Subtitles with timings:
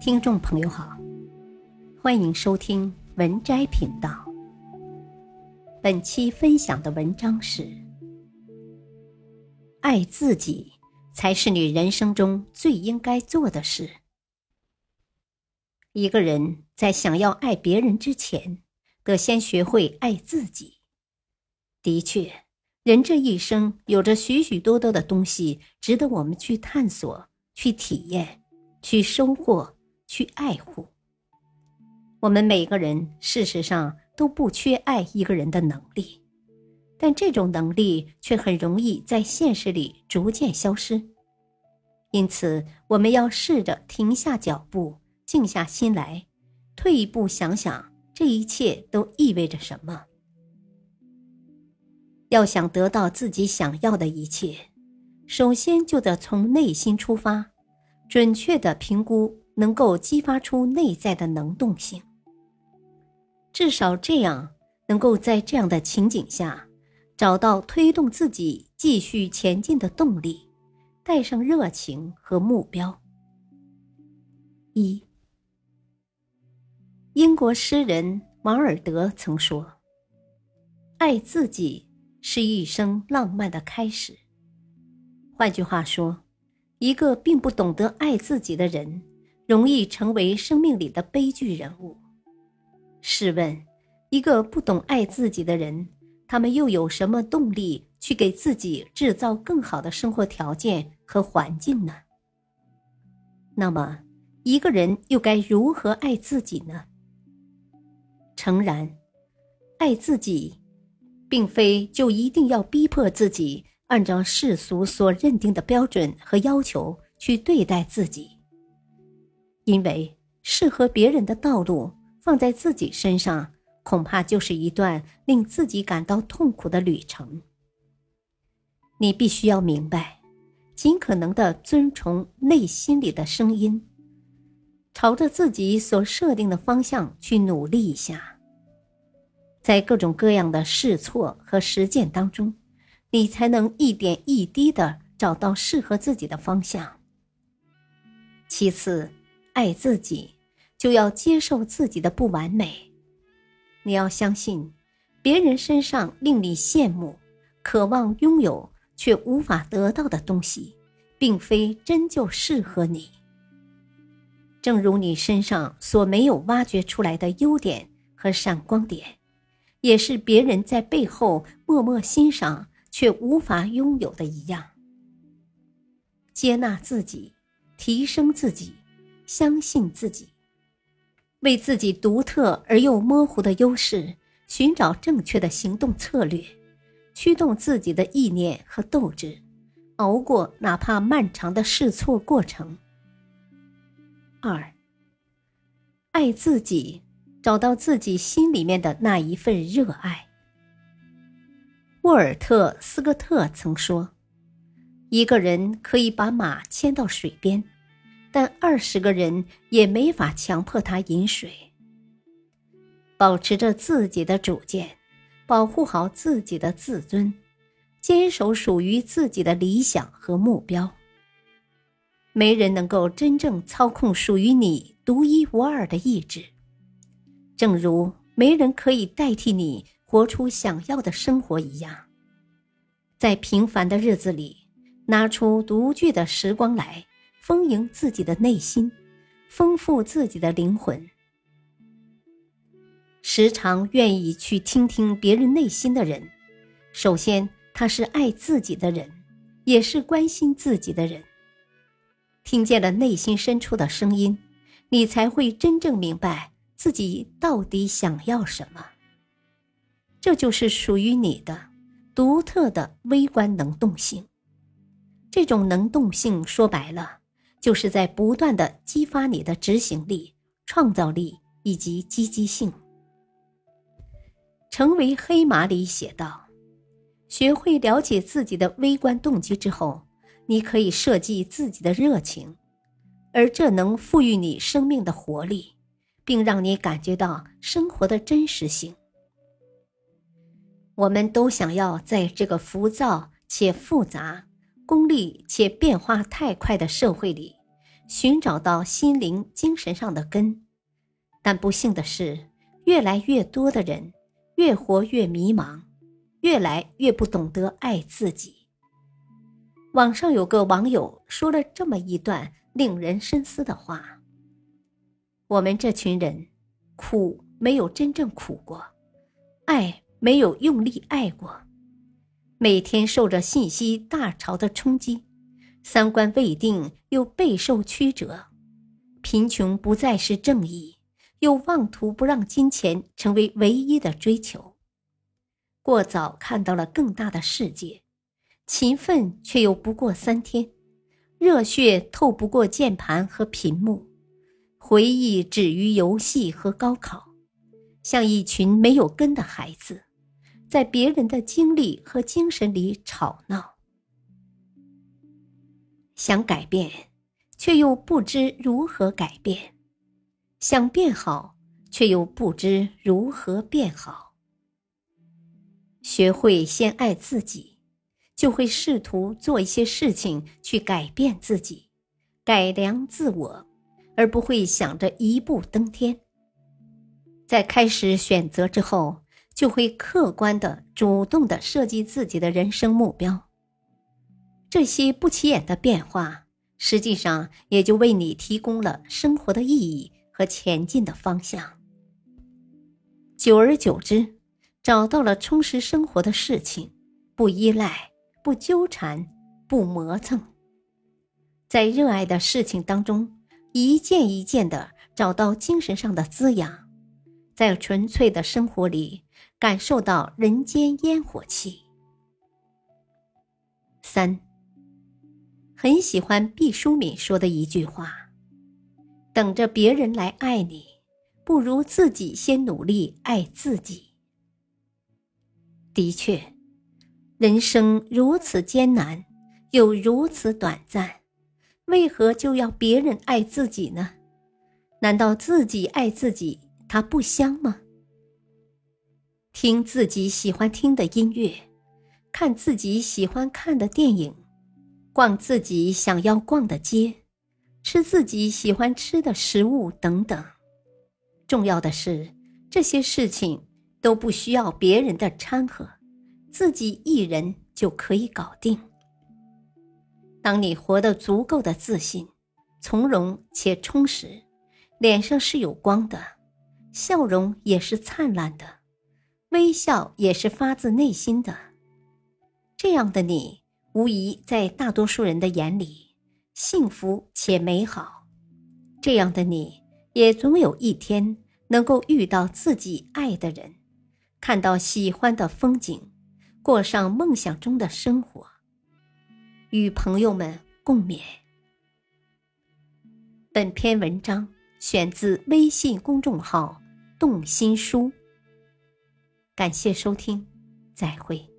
[0.00, 0.96] 听众朋友好，
[2.00, 4.24] 欢迎收听文摘频道。
[5.82, 7.70] 本期分享的文章是：
[9.82, 10.72] 爱自己
[11.12, 13.90] 才是你人生中最应该做的事。
[15.92, 18.62] 一个人在想要爱别人之前，
[19.04, 20.78] 得先学会爱自己。
[21.82, 22.32] 的确，
[22.84, 28.42] 人这一生有着许许多多的东西值得我们去探索、去体验、
[28.80, 29.76] 去收获。
[30.10, 30.88] 去爱护。
[32.18, 36.20] 我们每个人事实上都不缺爱一个人的能力，
[36.98, 41.00] 但这种能力却很容易在现实里逐渐消失。
[42.10, 46.26] 因此，我们要试着停下脚步，静下心来，
[46.74, 50.06] 退一步想想这一切都意味着什么。
[52.30, 54.56] 要想得到自己想要的一切，
[55.28, 57.52] 首先就得从内心出发，
[58.08, 59.39] 准确的评估。
[59.54, 62.02] 能够激发出内在的能动性，
[63.52, 64.48] 至少这样
[64.88, 66.66] 能够在这样的情景下
[67.16, 70.48] 找到推动自己继续前进的动力，
[71.02, 73.00] 带上热情和目标。
[74.72, 75.02] 一，
[77.12, 79.66] 英国诗人王尔德曾说
[80.96, 81.86] ：“爱自己
[82.22, 84.16] 是一生浪漫的开始。”
[85.36, 86.22] 换句话说，
[86.78, 89.02] 一个并不懂得爱自己的人。
[89.50, 91.96] 容易成为生命里的悲剧人物。
[93.00, 93.60] 试问，
[94.10, 95.88] 一个不懂爱自己的人，
[96.28, 101.92] 他们又有什么动力去给自己制造更好的生活条件和环境呢？
[103.56, 103.98] 那么，
[104.44, 106.84] 一个人又该如何爱自己呢？
[108.36, 108.88] 诚然，
[109.80, 110.60] 爱自己，
[111.28, 118.39] 并非就一定要逼迫自己按照世俗所认定的标准和要求去对待自己。
[119.64, 127.42] 因为适合别人的道路放在自己身上，恐怕就是一段令自己感到痛苦的旅程。
[128.98, 130.20] 你必须要明白，
[130.74, 133.86] 尽可能的遵从内心里的声音，
[134.92, 138.36] 朝着自己所设定的方向去努力一下。
[139.60, 142.54] 在各种各样的试错和实践当中，
[143.10, 146.98] 你才能一点一滴的找到适合自己的方向。
[148.48, 149.10] 其次。
[149.52, 150.36] 爱自己，
[150.78, 152.92] 就要接受自己的不完美。
[153.82, 154.72] 你要相信，
[155.22, 157.18] 别人身上令你羡慕、
[157.62, 160.76] 渴望拥有却无法得到的东西，
[161.18, 163.10] 并非真就适合你。
[164.62, 169.18] 正如你身上所没有挖掘出来的优点和闪光点，
[169.80, 174.62] 也是别人在背后默默欣赏却无法拥有的一样。
[176.34, 177.32] 接纳自己，
[177.78, 178.74] 提升自己。
[179.30, 180.30] 相信自己，
[181.42, 184.16] 为自己独特而又模糊的优势
[184.48, 186.44] 寻找正确的行动策略，
[187.14, 189.40] 驱动自己的意念和斗志，
[189.98, 192.76] 熬过哪怕漫长的试错过程。
[194.40, 194.72] 二，
[196.10, 197.00] 爱自己，
[197.40, 200.26] 找到自己心里面的那一份热爱。
[202.02, 204.10] 沃尔特斯科特曾说
[205.08, 207.62] ：“一个人可以把马牵到水边。”
[208.32, 211.50] 但二十个人也没法强迫他饮水。
[213.16, 214.88] 保持着自己的主见，
[215.46, 217.32] 保护好自己的自尊，
[218.00, 220.90] 坚守属于自己的理想和目标。
[222.32, 226.44] 没人能够真正操控属于你独一无二的意志，
[227.56, 231.94] 正如没人可以代替你活出想要的生活一样。
[233.18, 234.56] 在平凡的日子里，
[235.06, 237.04] 拿出独具的时光来。
[237.50, 238.92] 丰盈自己的内心，
[239.48, 241.10] 丰富自己的灵魂。
[243.22, 246.30] 时常愿意去听听别人内心的人，
[246.92, 249.10] 首先他是爱自己的人，
[249.64, 251.24] 也是关心自己的人。
[252.44, 254.38] 听见了内心深处的声音，
[254.90, 258.86] 你才会真正明白自己到底想要什么。
[260.20, 261.70] 这就是属于你的
[262.14, 264.28] 独特的微观能动性。
[265.32, 267.16] 这种能动性说白了。
[267.60, 270.34] 就是在不断的激发你的执行力、
[270.66, 272.72] 创造力以及积极性。
[274.70, 276.46] 成为黑马里写道
[277.28, 280.02] ：“学会了解自己的微观动机之后，
[280.46, 282.56] 你可以设计自己的热情，
[283.32, 285.74] 而这能赋予你生命的活力，
[286.24, 288.94] 并让你感觉到生活的真实性。”
[290.94, 294.46] 我们都想要在这个浮躁且复杂。
[294.90, 297.54] 功利且变化太快的社会里，
[298.08, 300.66] 寻找到心灵、精神上的根。
[301.42, 302.48] 但不幸的是，
[302.86, 304.12] 越来越多的人
[304.56, 305.82] 越活越迷茫，
[306.40, 308.66] 越来越不懂得爱自己。
[309.92, 314.20] 网上有个网友说了这么一段令人深思的话
[315.46, 316.48] ：“我们这群人，
[316.96, 318.84] 苦没有真正苦过，
[319.66, 321.56] 爱没有用力爱过，
[322.62, 325.24] 每天受着信息大潮的冲击，
[325.82, 328.48] 三观未定又备受曲折，
[329.22, 330.98] 贫穷不再是正义。”
[331.40, 334.76] 又妄图不让金钱成为唯一的追求，
[335.80, 338.02] 过早看到了更大的世界，
[338.66, 340.68] 勤奋却又不过三天，
[341.38, 344.06] 热血透不过键盘和屏幕，
[344.76, 347.30] 回忆止于游戏和高考，
[348.02, 350.02] 像一群没有根的孩子，
[350.70, 353.74] 在别人的经历和精神里吵闹，
[356.14, 356.88] 想改变，
[357.58, 359.74] 却又不知如何改变。
[360.60, 361.56] 想变好，
[361.90, 364.36] 却又不知如何变好。
[366.02, 367.80] 学会先爱自己，
[368.36, 371.90] 就会试图做一些事情去改变自己，
[372.44, 373.66] 改良自我，
[374.16, 376.20] 而不会想着一步登天。
[377.48, 379.22] 在开始选择之后，
[379.54, 383.48] 就会客观的、主动的设计自己的人生目标。
[384.68, 386.44] 这些不起眼的变化，
[386.78, 390.12] 实际上也就为你提供了生活的意义。
[390.32, 391.78] 和前进的方向。
[393.36, 394.36] 久而久之，
[394.82, 396.94] 找到了充实生活的事情，
[397.34, 398.10] 不依赖，
[398.42, 399.28] 不纠缠，
[399.68, 400.40] 不磨蹭，
[401.68, 403.38] 在热爱的事情当中，
[403.72, 406.88] 一件一件的找到精神上的滋养，
[407.54, 409.24] 在纯粹的生活里
[409.60, 411.80] 感受到人间烟火气。
[414.02, 414.40] 三，
[415.76, 418.10] 很喜欢毕淑敏说的一句话。
[419.34, 420.86] 等着别人来爱你，
[421.44, 424.14] 不如自己先努力爱自己。
[425.92, 426.40] 的确，
[427.36, 429.22] 人生如此艰难，
[429.72, 431.20] 又如此短暂，
[431.84, 434.14] 为何就要别人爱自己呢？
[435.02, 436.58] 难道自己爱自己，
[436.88, 437.76] 它不香吗？
[439.52, 441.52] 听自己喜欢听的音乐，
[442.32, 444.34] 看自己喜欢看的电影，
[445.12, 447.14] 逛自己想要逛的街。
[447.82, 450.44] 吃自己喜欢吃的食物等等，
[451.48, 452.30] 重要的是
[452.70, 453.60] 这些事情
[454.02, 455.88] 都不需要别人的掺和，
[456.52, 458.78] 自己一人就可以搞定。
[460.42, 462.28] 当你活得足够的自信、
[462.80, 464.42] 从容且充实，
[464.98, 466.18] 脸上是有光的，
[466.92, 468.66] 笑容也是灿烂的，
[469.50, 471.56] 微笑也是发自内心的，
[472.76, 473.62] 这样的你，
[473.92, 476.16] 无疑在大多数人的眼里。
[476.54, 478.26] 幸福且美好，
[479.00, 479.82] 这样的你
[480.12, 481.36] 也总有一天
[481.68, 483.74] 能够遇到自己爱的人，
[484.40, 486.00] 看到喜欢的风景，
[486.62, 488.46] 过上梦想中的生活，
[489.70, 491.20] 与朋友们共勉。
[493.52, 494.46] 本篇文章
[494.78, 496.80] 选自微信公众号
[497.18, 498.12] “动心书”，
[499.60, 500.46] 感谢收听，
[500.94, 501.49] 再会。